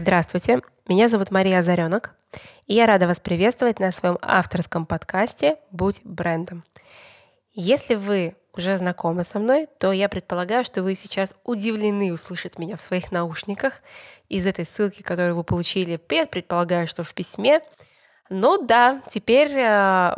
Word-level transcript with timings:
Здравствуйте, 0.00 0.62
меня 0.88 1.10
зовут 1.10 1.30
Мария 1.30 1.58
Озаренок, 1.58 2.14
и 2.64 2.72
я 2.72 2.86
рада 2.86 3.06
вас 3.06 3.20
приветствовать 3.20 3.80
на 3.80 3.92
своем 3.92 4.16
авторском 4.22 4.86
подкасте 4.86 5.58
«Будь 5.72 6.00
брендом». 6.04 6.64
Если 7.52 7.96
вы 7.96 8.34
уже 8.54 8.78
знакомы 8.78 9.24
со 9.24 9.38
мной, 9.38 9.68
то 9.78 9.92
я 9.92 10.08
предполагаю, 10.08 10.64
что 10.64 10.82
вы 10.82 10.94
сейчас 10.94 11.34
удивлены 11.44 12.14
услышать 12.14 12.58
меня 12.58 12.76
в 12.76 12.80
своих 12.80 13.12
наушниках 13.12 13.82
из 14.30 14.46
этой 14.46 14.64
ссылки, 14.64 15.02
которую 15.02 15.36
вы 15.36 15.44
получили, 15.44 15.96
предполагаю, 15.96 16.88
что 16.88 17.04
в 17.04 17.12
письме– 17.12 17.60
ну 18.32 18.64
да, 18.64 19.02
теперь 19.08 19.50
э, 19.56 20.14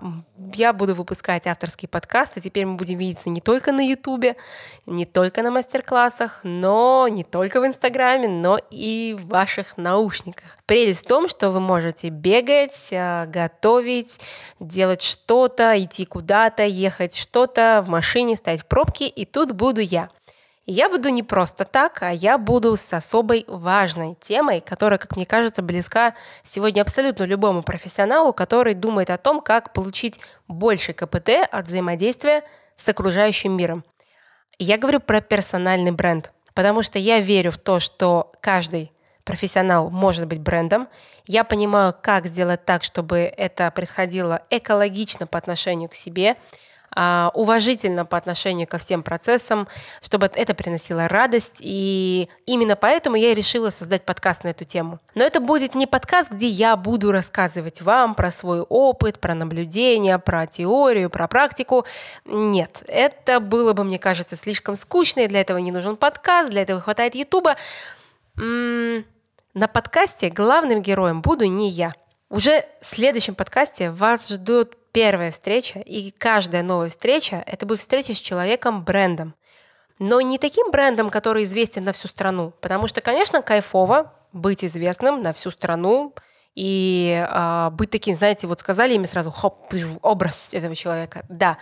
я 0.55 0.73
буду 0.75 0.95
выпускать 0.95 1.47
авторские 1.47 1.89
подкасты. 1.89 2.43
Теперь 2.43 2.67
мы 2.67 2.75
будем 2.75 2.99
видеться 2.99 3.31
не 3.31 3.41
только 3.41 3.73
на 3.73 3.81
Ютубе, 3.81 4.37
не 4.85 5.07
только 5.07 5.43
на 5.43 5.51
мастер-классах, 5.51 6.41
но 6.43 7.09
не 7.09 7.25
только 7.25 7.63
в 7.63 7.67
Инстаграме, 7.67 8.29
но 8.29 8.59
и 8.71 9.17
в 9.19 9.29
ваших 9.29 9.79
наушниках. 9.79 10.59
Прелесть 10.67 11.07
в 11.07 11.09
том, 11.09 11.27
что 11.27 11.50
вы 11.50 11.61
можете 11.61 12.11
бегать, 12.11 12.89
э, 12.91 13.25
готовить, 13.29 14.21
делать 14.61 15.00
что-то, 15.00 15.83
идти 15.83 16.05
куда-то, 16.05 16.64
ехать 16.64 17.17
что-то 17.17 17.83
в 17.83 17.89
машине, 17.89 18.36
стоять 18.36 18.61
в 18.61 18.67
пробке, 18.67 19.08
и 19.08 19.25
тут 19.25 19.53
буду 19.53 19.81
я– 19.81 20.11
я 20.66 20.89
буду 20.89 21.08
не 21.08 21.22
просто 21.22 21.64
так, 21.64 22.02
а 22.02 22.12
я 22.12 22.39
буду 22.39 22.76
с 22.76 22.93
особой 22.93 23.44
важной 23.48 24.16
темой, 24.21 24.61
которая, 24.61 24.98
как 24.98 25.16
мне 25.16 25.26
кажется, 25.26 25.61
близка 25.61 26.14
сегодня 26.44 26.82
абсолютно 26.82 27.25
любому 27.25 27.62
профессионалу, 27.62 28.32
который 28.32 28.75
думает 28.75 29.11
о 29.11 29.18
том, 29.18 29.40
как 29.40 29.72
получить 29.72 30.21
больше 30.46 30.93
КПТ 30.93 31.30
от 31.50 31.66
взаимодействия 31.66 32.44
с 32.77 32.88
окружающим 32.88 33.56
миром. 33.56 33.84
Я 34.58 34.78
говорю 34.78 35.00
про 35.00 35.20
персональный 35.20 35.91
бренд, 35.91 36.33
потому 36.55 36.83
что 36.83 36.98
я 36.98 37.19
верю 37.19 37.50
в 37.50 37.58
то, 37.58 37.80
что 37.80 38.30
каждый 38.41 38.92
профессионал 39.24 39.91
может 39.91 40.26
быть 40.26 40.41
брендом. 40.41 40.88
Я 41.26 41.42
понимаю, 41.42 41.94
как 42.00 42.26
сделать 42.26 42.64
так, 42.64 42.84
чтобы 42.84 43.19
это 43.19 43.69
происходило 43.72 44.42
экологично 44.50 45.26
по 45.26 45.38
отношению 45.38 45.88
к 45.88 45.94
себе– 45.94 46.36
уважительно 46.94 48.04
по 48.04 48.18
отношению 48.18 48.66
ко 48.66 48.78
всем 48.78 49.02
процессам, 49.02 49.66
чтобы 50.02 50.30
это 50.34 50.54
приносило 50.54 51.08
радость. 51.08 51.56
И 51.60 52.28
именно 52.46 52.76
поэтому 52.76 53.16
я 53.16 53.34
решила 53.34 53.70
создать 53.70 54.04
подкаст 54.04 54.44
на 54.44 54.48
эту 54.48 54.64
тему. 54.64 54.98
Но 55.14 55.24
это 55.24 55.40
будет 55.40 55.74
не 55.74 55.86
подкаст, 55.86 56.30
где 56.30 56.46
я 56.46 56.76
буду 56.76 57.10
рассказывать 57.12 57.80
вам 57.80 58.14
про 58.14 58.30
свой 58.30 58.60
опыт, 58.60 59.20
про 59.20 59.34
наблюдения, 59.34 60.18
про 60.18 60.46
теорию, 60.46 61.08
про 61.08 61.28
практику. 61.28 61.86
Нет, 62.24 62.82
это 62.86 63.40
было 63.40 63.72
бы, 63.72 63.84
мне 63.84 63.98
кажется, 63.98 64.36
слишком 64.36 64.74
скучно, 64.74 65.20
и 65.20 65.28
для 65.28 65.40
этого 65.40 65.58
не 65.58 65.72
нужен 65.72 65.96
подкаст, 65.96 66.50
для 66.50 66.62
этого 66.62 66.80
хватает 66.80 67.14
Ютуба. 67.14 67.56
На 68.36 69.68
подкасте 69.68 70.30
главным 70.30 70.80
героем 70.80 71.22
буду 71.22 71.46
не 71.46 71.70
я. 71.70 71.94
Уже 72.30 72.64
в 72.80 72.86
следующем 72.86 73.34
подкасте 73.34 73.90
вас 73.90 74.28
ждут 74.28 74.76
первая 74.92 75.30
встреча, 75.30 75.80
и 75.80 76.10
каждая 76.10 76.62
новая 76.62 76.88
встреча– 76.88 77.42
это 77.46 77.66
будет 77.66 77.80
встреча 77.80 78.14
с 78.14 78.18
человеком-брендом. 78.18 79.34
Но 79.98 80.20
не 80.20 80.38
таким 80.38 80.70
брендом, 80.70 81.10
который 81.10 81.44
известен 81.44 81.84
на 81.84 81.92
всю 81.92 82.08
страну, 82.08 82.52
потому 82.60 82.86
что, 82.86 83.00
конечно, 83.00 83.42
кайфово 83.42 84.12
быть 84.32 84.64
известным 84.64 85.22
на 85.22 85.32
всю 85.32 85.50
страну 85.50 86.14
и 86.54 87.24
а, 87.28 87.70
быть 87.70 87.90
таким, 87.90 88.14
знаете, 88.14 88.46
вот 88.46 88.60
сказали 88.60 88.94
ими 88.94 89.06
сразу, 89.06 89.30
хоп, 89.30 89.72
образ 90.02 90.50
этого 90.52 90.76
человека, 90.76 91.24
да. 91.28 91.56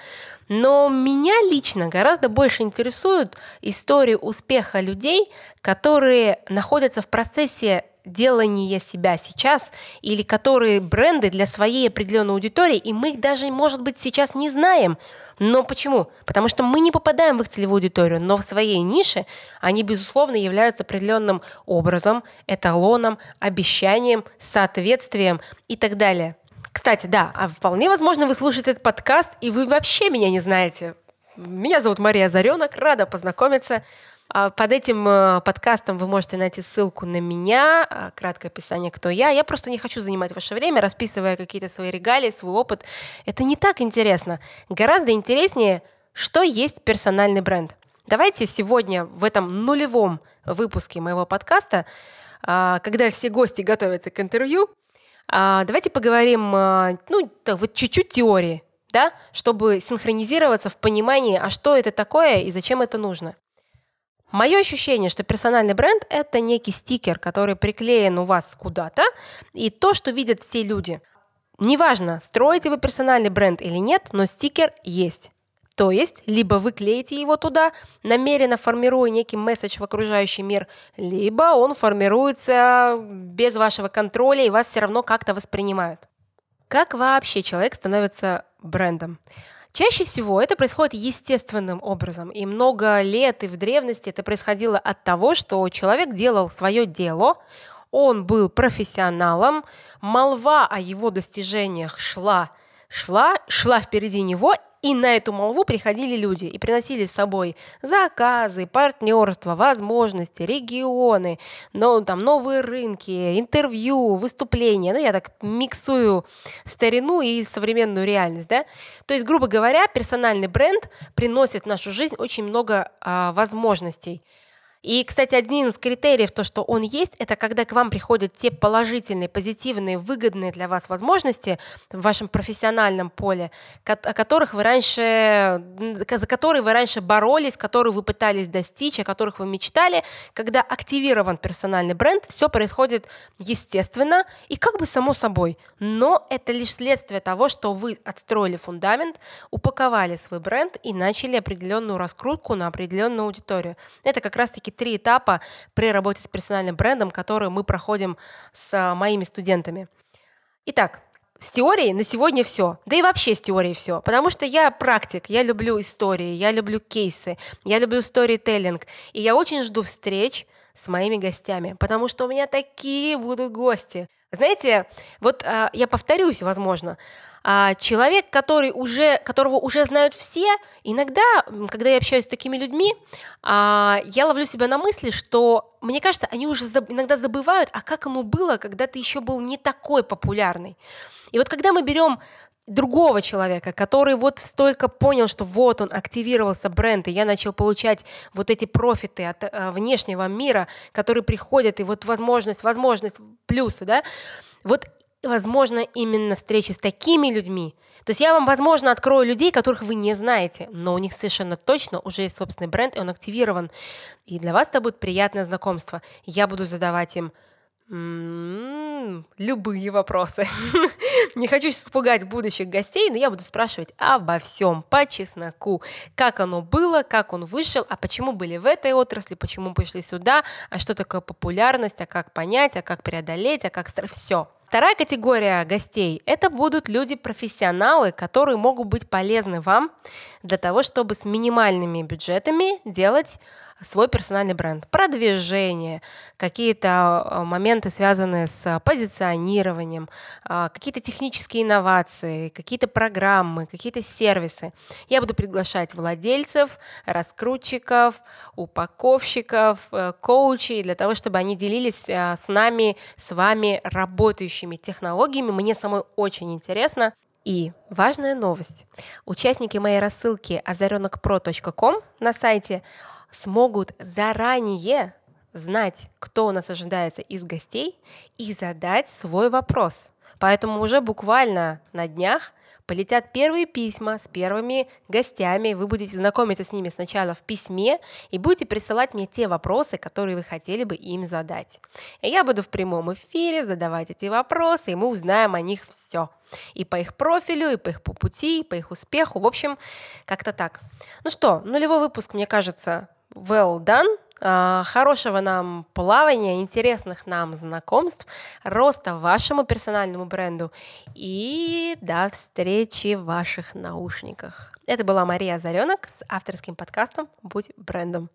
Но 0.49 0.89
меня 0.89 1.35
лично 1.49 1.89
гораздо 1.89 2.29
больше 2.29 2.63
интересуют 2.63 3.37
истории 3.61 4.17
успеха 4.21 4.81
людей, 4.81 5.31
которые 5.61 6.41
находятся 6.49 7.03
в 7.03 7.07
процессе 7.07 7.85
делания 8.13 8.79
себя 8.79 9.17
сейчас, 9.17 9.73
или 10.03 10.23
которые 10.23 10.81
бренды 10.81 11.31
для 11.31 11.47
своей 11.47 11.89
определенной 11.89 12.35
аудитории, 12.35 12.77
и 12.77 12.93
мы 12.93 13.11
их 13.11 13.21
даже, 13.21 13.51
может 13.51 13.83
быть, 13.83 13.99
сейчас 13.99 14.35
не 14.35 14.51
знаем. 14.51 14.99
Но 15.39 15.65
почему? 15.65 16.09
Потому 16.27 16.49
что 16.49 16.63
мы 16.63 16.81
не 16.81 16.91
попадаем 16.91 17.39
в 17.39 17.43
их 17.43 17.49
целевую 17.49 17.79
аудиторию, 17.79 18.23
но 18.23 18.37
в 18.37 18.43
своей 18.43 18.81
нише 18.81 19.25
они, 19.61 19.83
безусловно, 19.83 20.37
являются 20.37 20.83
определенным 20.83 21.41
образом, 21.65 22.23
эталоном, 22.47 23.19
обещанием, 23.39 24.25
соответствием 24.39 25.41
и 25.67 25.77
так 25.77 25.97
далее. 25.97 26.37
Кстати, 26.73 27.07
да, 27.07 27.33
а 27.35 27.49
вполне 27.49 27.89
возможно, 27.89 28.27
вы 28.27 28.35
слушаете 28.35 28.73
этот 28.73 28.83
подкаст, 28.83 29.31
и 29.41 29.51
вы 29.51 29.67
вообще 29.67 30.11
меня 30.11 30.31
не 30.31 30.41
знаете. 30.41 30.95
Меня 31.47 31.81
зовут 31.81 31.99
Мария 31.99 32.29
Заренок, 32.29 32.77
рада 32.77 33.07
познакомиться. 33.07 33.83
А, 34.29 34.51
под 34.51 34.73
этим 34.73 35.09
э, 35.09 35.41
подкастом 35.41 35.97
вы 35.97 36.07
можете 36.07 36.37
найти 36.37 36.61
ссылку 36.61 37.07
на 37.07 37.19
меня, 37.19 37.87
а, 37.89 38.11
краткое 38.15 38.49
описание, 38.49 38.91
кто 38.91 39.09
я. 39.09 39.31
Я 39.31 39.43
просто 39.43 39.71
не 39.71 39.79
хочу 39.79 40.03
занимать 40.03 40.35
ваше 40.35 40.55
время, 40.55 40.83
расписывая 40.83 41.39
какие-то 41.39 41.71
свои 41.71 41.91
регалии, 41.91 42.29
свой 42.29 42.53
опыт. 42.53 42.85
Это 43.25 43.43
не 43.43 43.57
так 43.57 43.81
интересно. 43.81 44.39
Гораздо 44.69 45.13
интереснее, 45.13 45.83
что 46.13 46.43
есть 46.43 46.85
персональный 46.85 47.41
бренд. 47.41 47.75
Давайте 48.07 48.45
сегодня 48.45 49.07
в 49.07 49.25
этом 49.25 49.47
нулевом 49.47 50.21
выпуске 50.45 51.01
моего 51.01 51.25
подкаста, 51.25 51.87
а, 52.43 52.81
когда 52.81 53.09
все 53.09 53.31
гости 53.31 53.63
готовятся 53.63 54.11
к 54.11 54.21
интервью, 54.21 54.69
давайте 55.27 55.91
поговорим, 55.91 56.51
ну, 56.51 57.31
так, 57.45 57.61
вот 57.61 57.73
чуть-чуть 57.73 58.09
теории, 58.09 58.65
да, 58.93 59.13
чтобы 59.33 59.81
синхронизироваться 59.81 60.69
в 60.69 60.77
понимании, 60.77 61.39
а 61.39 61.51
что 61.51 61.77
это 61.77 61.91
такое 61.91 62.41
и 62.41 62.51
зачем 62.51 62.83
это 62.83 62.99
нужно. 62.99 63.37
Мое 64.33 64.61
ощущение, 64.61 65.11
что 65.11 65.25
персональный 65.25 65.75
бренд– 65.75 66.07
это 66.09 66.41
некий 66.41 66.71
стикер, 66.71 67.19
который 67.19 67.57
приклеен 67.57 68.19
у 68.19 68.25
вас 68.25 68.57
куда-то, 68.57 69.03
и 69.53 69.71
то, 69.71 69.93
что 69.93 70.13
видят 70.13 70.41
все 70.41 70.63
люди. 70.63 71.01
Неважно, 71.59 72.21
строите 72.23 72.71
вы 72.71 72.79
персональный 72.79 73.29
бренд 73.29 73.61
или 73.61 73.77
нет, 73.77 74.11
но 74.13 74.27
стикер 74.27 74.73
есть. 74.85 75.33
То 75.77 75.91
есть, 75.91 76.23
либо 76.27 76.57
вы 76.57 76.73
клеите 76.73 77.21
его 77.21 77.37
туда, 77.37 77.73
намеренно 78.03 78.57
формируя 78.57 79.11
некий 79.11 79.37
месседж 79.37 79.79
в 79.79 79.83
окружающий 79.85 80.43
мир, 80.43 80.69
либо 80.97 81.55
он 81.55 81.75
формируется 81.75 82.99
без 83.03 83.57
вашего 83.57 83.89
контроля, 83.89 84.45
и 84.45 84.51
вас 84.51 84.69
все 84.69 84.81
равно 84.81 85.03
как-то 85.03 85.35
воспринимают. 85.35 86.01
Как 86.69 86.95
вообще 86.95 87.43
человек 87.43 87.75
становится 87.75 88.45
брендом? 88.63 89.19
Чаще 89.73 90.05
всего 90.05 90.43
это 90.43 90.57
происходит 90.57 90.95
естественным 90.95 91.81
образом, 91.83 92.31
и 92.31 92.45
много 92.45 93.03
лет 93.03 93.45
и 93.45 93.47
в 93.47 93.57
древности 93.57 94.09
это 94.09 94.23
происходило 94.25 94.79
от 94.79 95.05
того, 95.05 95.35
что 95.35 95.69
человек 95.69 96.13
делал 96.15 96.51
свое 96.51 96.87
дело, 96.87 97.37
он 97.93 98.25
был 98.27 98.49
профессионалом, 98.49 99.65
молва 100.01 100.67
о 100.67 100.79
его 100.81 101.11
достижениях 101.11 101.99
шла, 101.99 102.51
шла, 102.89 103.37
шла 103.49 103.81
впереди 103.81 104.23
него, 104.23 104.55
и 104.83 104.95
на 104.95 105.17
эту 105.17 105.33
молву 105.33 105.65
приходили 105.65 106.17
люди 106.17 106.47
и 106.47 106.59
приносили 106.59 107.05
с 107.05 107.13
собой 107.13 107.57
заказы, 107.83 108.67
партнерства, 108.67 109.55
возможности, 109.55 110.43
регионы, 110.43 111.39
но, 111.73 112.01
там, 112.01 112.21
новые 112.21 112.61
рынки, 112.63 113.39
интервью, 113.39 114.15
выступления. 114.17 114.93
Ну, 114.93 114.99
я 114.99 115.13
так 115.13 115.33
миксую 115.43 116.25
старину 116.65 117.21
и 117.21 117.43
современную 117.45 118.07
реальность. 118.07 118.49
Да? 118.49 118.65
То 119.07 119.15
есть, 119.15 119.27
грубо 119.27 119.47
говоря, 119.49 119.87
персональный 119.87 120.49
бренд 120.49 120.91
приносит 121.15 121.65
в 121.65 121.67
нашу 121.67 121.91
жизнь 121.91 122.15
очень 122.17 122.45
много 122.45 122.91
а, 123.01 123.33
возможностей. 123.33 124.23
И, 124.83 125.05
кстати, 125.05 125.35
один 125.35 125.69
из 125.69 125.77
критериев, 125.77 126.31
то, 126.31 126.43
что 126.43 126.63
он 126.63 126.81
есть, 126.81 127.15
это 127.19 127.37
когда 127.37 127.67
к 127.67 127.73
вам 127.73 127.91
приходят 127.91 128.35
те 128.35 128.51
положительные, 128.51 129.29
позитивные, 129.29 129.99
выгодные 129.99 130.53
для 130.53 130.69
вас 130.69 130.89
возможности 130.89 131.59
в 131.91 132.01
вашем 132.01 132.29
профессиональном 132.29 133.11
поле, 133.11 133.51
о 133.85 134.15
которых 134.15 134.55
вы 134.55 134.63
раньше, 134.63 135.63
за 136.09 136.27
которые 136.27 136.63
вы 136.63 136.73
раньше 136.73 137.03
боролись, 137.03 137.59
которые 137.59 137.93
вы 137.93 138.03
пытались 138.03 138.49
достичь, 138.49 138.99
о 139.01 139.05
которых 139.05 139.39
вы 139.39 139.47
мечтали. 139.47 140.03
Когда 140.33 140.63
активирован 140.63 141.37
персональный 141.37 141.95
бренд, 141.95 142.25
все 142.27 142.49
происходит 142.49 143.07
естественно 143.39 144.25
и 144.49 144.57
как 144.57 144.79
бы 144.79 144.87
само 144.87 145.13
собой. 145.13 145.59
Но 145.79 146.27
это 146.31 146.53
лишь 146.53 146.75
следствие 146.75 147.21
того, 147.21 147.51
что 147.51 147.75
вы 147.75 147.99
отстроили 148.05 148.57
фундамент, 148.57 149.21
упаковали 149.51 150.17
свой 150.17 150.41
бренд 150.41 150.79
и 150.83 150.95
начали 150.95 151.37
определенную 151.37 151.99
раскрутку 151.99 152.55
на 152.55 152.67
определенную 152.67 153.27
аудиторию. 153.27 153.77
Это 154.05 154.21
как 154.21 154.37
раз-таки 154.37 154.70
все-таки 154.71 154.77
три 154.77 154.97
этапа 154.97 155.41
при 155.75 155.93
работе 155.93 156.23
с 156.23 156.29
персональным 156.29 156.77
брендом, 156.77 157.11
которые 157.11 157.51
мы 157.51 157.65
проходим 157.65 158.17
с 158.53 158.73
а, 158.73 158.95
моими 158.95 159.25
студентами. 159.25 159.89
Итак, 160.67 161.03
с 161.39 161.51
теорией 161.51 161.95
на 161.95 162.05
сегодня 162.05 162.45
все. 162.45 162.79
Да 162.87 162.97
и 162.97 163.03
вообще 163.03 163.35
с 163.35 163.41
теорией 163.41 163.75
все. 163.75 164.01
Потому 164.03 164.31
что 164.31 164.47
я 164.47 164.71
практик, 164.71 165.31
я 165.31 165.43
люблю 165.43 165.79
истории, 165.81 166.35
я 166.35 166.53
люблю 166.53 166.81
кейсы, 166.81 167.37
я 167.65 167.79
люблю 167.79 168.03
сторителлинг. 168.03 168.87
И 169.13 169.21
я 169.21 169.35
очень 169.35 169.63
жду 169.63 169.83
встреч 169.83 170.47
с 170.75 170.89
моими 170.89 171.17
гостями, 171.17 171.77
потому 171.79 172.09
что 172.09 172.25
у 172.25 172.29
меня 172.29 172.47
такие 172.47 173.17
будут 173.17 173.53
гости. 173.53 174.09
Знаете, 174.33 174.87
вот 175.21 175.43
а, 175.45 175.71
я 175.73 175.89
повторюсь, 175.89 176.43
возможно, 176.43 176.97
а, 177.43 177.75
человек, 177.75 178.29
который 178.31 178.71
уже, 178.71 179.19
которого 179.25 179.57
уже 179.57 179.85
знают 179.87 180.15
все, 180.15 180.57
иногда, 180.85 181.23
когда 181.69 181.91
я 181.91 181.97
общаюсь 181.97 182.25
с 182.25 182.29
такими 182.29 182.57
людьми, 182.57 182.95
а, 183.43 184.01
я 184.05 184.27
ловлю 184.27 184.45
себя 184.45 184.69
на 184.69 184.79
мысли, 184.79 185.11
что 185.11 185.75
мне 185.81 186.01
кажется, 186.01 186.29
они 186.31 186.47
уже 186.47 186.67
заб, 186.67 186.91
иногда 186.91 187.17
забывают, 187.17 187.71
а 187.73 187.81
как 187.81 188.07
оно 188.07 188.23
было, 188.23 188.59
когда 188.59 188.87
ты 188.87 188.99
еще 188.99 189.21
был 189.21 189.41
не 189.41 189.57
такой 189.57 190.03
популярный. 190.03 190.77
И 191.33 191.39
вот 191.39 191.49
когда 191.49 191.73
мы 191.73 191.83
берем 191.83 192.19
другого 192.71 193.21
человека, 193.21 193.73
который 193.73 194.15
вот 194.15 194.39
столько 194.39 194.89
понял, 194.89 195.27
что 195.27 195.45
вот 195.45 195.81
он 195.81 195.89
активировался 195.93 196.71
бренд, 196.71 197.09
и 197.09 197.11
я 197.11 197.25
начал 197.25 197.53
получать 197.53 198.05
вот 198.33 198.49
эти 198.51 198.65
профиты 198.65 199.27
от 199.27 199.45
э, 199.45 199.71
внешнего 199.73 200.29
мира, 200.29 200.69
которые 200.93 201.25
приходят, 201.25 201.81
и 201.81 201.83
вот 201.83 202.05
возможность, 202.05 202.63
возможность, 202.63 203.17
плюсы, 203.47 203.85
да, 203.85 204.03
вот 204.63 204.87
возможно 205.23 205.81
именно 205.95 206.35
встречи 206.37 206.73
с 206.73 206.79
такими 206.79 207.33
людьми. 207.33 207.75
То 208.05 208.11
есть 208.11 208.21
я 208.21 208.33
вам, 208.33 208.47
возможно, 208.47 208.91
открою 208.91 209.27
людей, 209.27 209.51
которых 209.51 209.83
вы 209.83 209.95
не 209.95 210.15
знаете, 210.15 210.69
но 210.73 210.95
у 210.95 210.99
них 210.99 211.13
совершенно 211.13 211.57
точно 211.57 212.01
уже 212.01 212.23
есть 212.23 212.37
собственный 212.37 212.69
бренд, 212.69 212.97
и 212.97 213.01
он 213.01 213.11
активирован. 213.11 213.71
И 214.25 214.39
для 214.39 214.53
вас 214.53 214.69
это 214.69 214.81
будет 214.81 215.01
приятное 215.01 215.45
знакомство. 215.45 216.01
Я 216.25 216.47
буду 216.47 216.65
задавать 216.65 217.17
им 217.17 217.33
м-м, 217.91 219.27
любые 219.37 219.91
вопросы. 219.91 220.47
Не 221.35 221.49
хочу 221.49 221.69
испугать 221.69 222.25
будущих 222.25 222.69
гостей, 222.69 223.11
но 223.11 223.17
я 223.17 223.31
буду 223.31 223.43
спрашивать 223.43 223.91
обо 223.99 224.39
всем 224.39 224.83
по 224.83 225.07
чесноку. 225.07 225.83
Как 226.15 226.41
оно 226.41 226.63
было, 226.63 227.03
как 227.03 227.33
он 227.33 227.45
вышел, 227.45 227.87
а 227.89 227.97
почему 227.97 228.33
были 228.33 228.57
в 228.57 228.67
этой 228.67 228.93
отрасли, 228.93 229.35
почему 229.35 229.75
пришли 229.75 230.03
сюда, 230.03 230.45
а 230.71 230.79
что 230.79 230.95
такое 230.95 231.21
популярность, 231.21 232.01
а 232.01 232.07
как 232.07 232.33
понять, 232.33 232.77
а 232.77 232.83
как 232.83 233.03
преодолеть, 233.03 233.65
а 233.65 233.71
как... 233.71 233.91
Все. 234.11 234.49
Вторая 234.71 234.95
категория 234.95 235.65
гостей– 235.65 236.23
это 236.27 236.49
будут 236.49 236.89
люди-профессионалы, 236.89 238.13
которые 238.13 238.57
могут 238.57 238.87
быть 238.87 239.11
полезны 239.11 239.61
вам 239.61 239.91
для 240.45 240.59
того, 240.59 240.85
чтобы 240.85 241.17
с 241.17 241.25
минимальными 241.25 242.03
бюджетами 242.03 242.81
делать 242.89 243.41
свой 243.81 244.09
персональный 244.09 244.55
бренд, 244.55 244.87
продвижение, 244.89 246.03
какие-то 246.37 246.89
а, 247.25 247.45
моменты, 247.45 247.91
связанные 247.91 248.47
с 248.47 248.81
позиционированием, 248.85 250.09
а, 250.45 250.69
какие-то 250.69 251.01
технические 251.01 251.63
инновации, 251.65 252.49
какие-то 252.49 252.89
программы, 252.89 253.67
какие-то 253.67 254.03
сервисы. 254.03 254.73
Я 255.09 255.21
буду 255.21 255.35
приглашать 255.35 255.95
владельцев, 255.95 256.79
раскрутчиков, 257.07 258.21
упаковщиков, 258.57 259.79
э, 259.93 260.13
коучей 260.21 260.83
для 260.83 260.95
того, 260.95 261.15
чтобы 261.15 261.39
они 261.39 261.57
делились 261.57 262.05
а, 262.09 262.37
с 262.37 262.49
нами, 262.49 262.97
с 263.17 263.35
вами 263.35 263.81
работающими 263.85 264.77
технологиями. 264.77 265.51
Мне 265.51 265.75
самой 265.75 266.03
очень 266.17 266.53
интересно. 266.53 267.13
И 267.45 267.73
важная 267.89 268.35
новость. 268.35 268.87
Участники 269.25 269.79
моей 269.79 269.99
рассылки 269.99 270.61
озаренокпро.ком 270.65 272.03
на 272.21 272.33
сайте 272.35 272.83
смогут 273.31 273.93
заранее 273.99 275.15
знать, 275.53 276.11
кто 276.19 276.47
у 276.47 276.53
нас 276.53 276.71
ожидается 276.71 277.23
из 277.23 277.45
гостей, 277.45 277.99
и 278.37 278.53
задать 278.53 279.09
свой 279.09 279.51
вопрос. 279.51 280.11
Поэтому 280.39 280.81
уже 280.81 281.01
буквально 281.01 281.81
на 281.93 282.09
днях 282.09 282.53
полетят 282.91 283.33
первые 283.33 283.67
письма 283.67 284.19
с 284.19 284.27
первыми 284.27 284.89
гостями. 285.09 285.75
Вы 285.75 285.87
будете 285.87 286.17
знакомиться 286.17 286.65
с 286.65 286.73
ними 286.73 286.89
сначала 286.89 287.35
в 287.35 287.43
письме 287.43 288.01
и 288.31 288.39
будете 288.39 288.67
присылать 288.67 289.15
мне 289.15 289.27
те 289.27 289.47
вопросы, 289.47 289.97
которые 289.97 290.35
вы 290.35 290.43
хотели 290.43 290.83
бы 290.83 290.97
им 290.97 291.23
задать. 291.23 291.81
И 292.21 292.29
я 292.29 292.43
буду 292.43 292.65
в 292.65 292.69
прямом 292.69 293.13
эфире 293.13 293.65
задавать 293.65 294.11
эти 294.11 294.27
вопросы, 294.27 294.91
и 294.91 294.95
мы 294.97 295.07
узнаем 295.07 295.55
о 295.55 295.61
них 295.61 295.87
все. 295.87 296.31
И 296.75 296.85
по 296.85 296.97
их 296.97 297.15
профилю, 297.15 297.71
и 297.71 297.77
по 297.77 297.91
их 297.91 298.03
пути, 298.03 298.61
и 298.61 298.65
по 298.65 298.75
их 298.75 298.91
успеху. 298.91 299.39
В 299.39 299.47
общем, 299.47 299.79
как-то 300.25 300.53
так. 300.53 300.81
Ну 301.23 301.31
что, 301.31 301.61
нулевой 301.61 302.01
выпуск, 302.01 302.35
мне 302.35 302.49
кажется, 302.49 303.09
well 303.35 303.83
done. 303.83 304.09
А, 304.43 304.83
хорошего 304.87 305.41
нам 305.41 305.85
плавания, 305.93 306.63
интересных 306.63 307.27
нам 307.27 307.53
знакомств, 307.53 308.27
роста 308.65 309.17
вашему 309.17 309.65
персональному 309.65 310.25
бренду 310.25 310.73
и 311.15 311.97
до 312.01 312.31
встречи 312.31 313.15
в 313.15 313.25
ваших 313.25 313.75
наушниках. 313.75 314.73
Это 314.87 315.05
была 315.05 315.27
Мария 315.27 315.59
Заренок 315.59 316.09
с 316.09 316.25
авторским 316.29 316.75
подкастом 316.75 317.29
«Будь 317.43 317.71
брендом». 317.77 318.31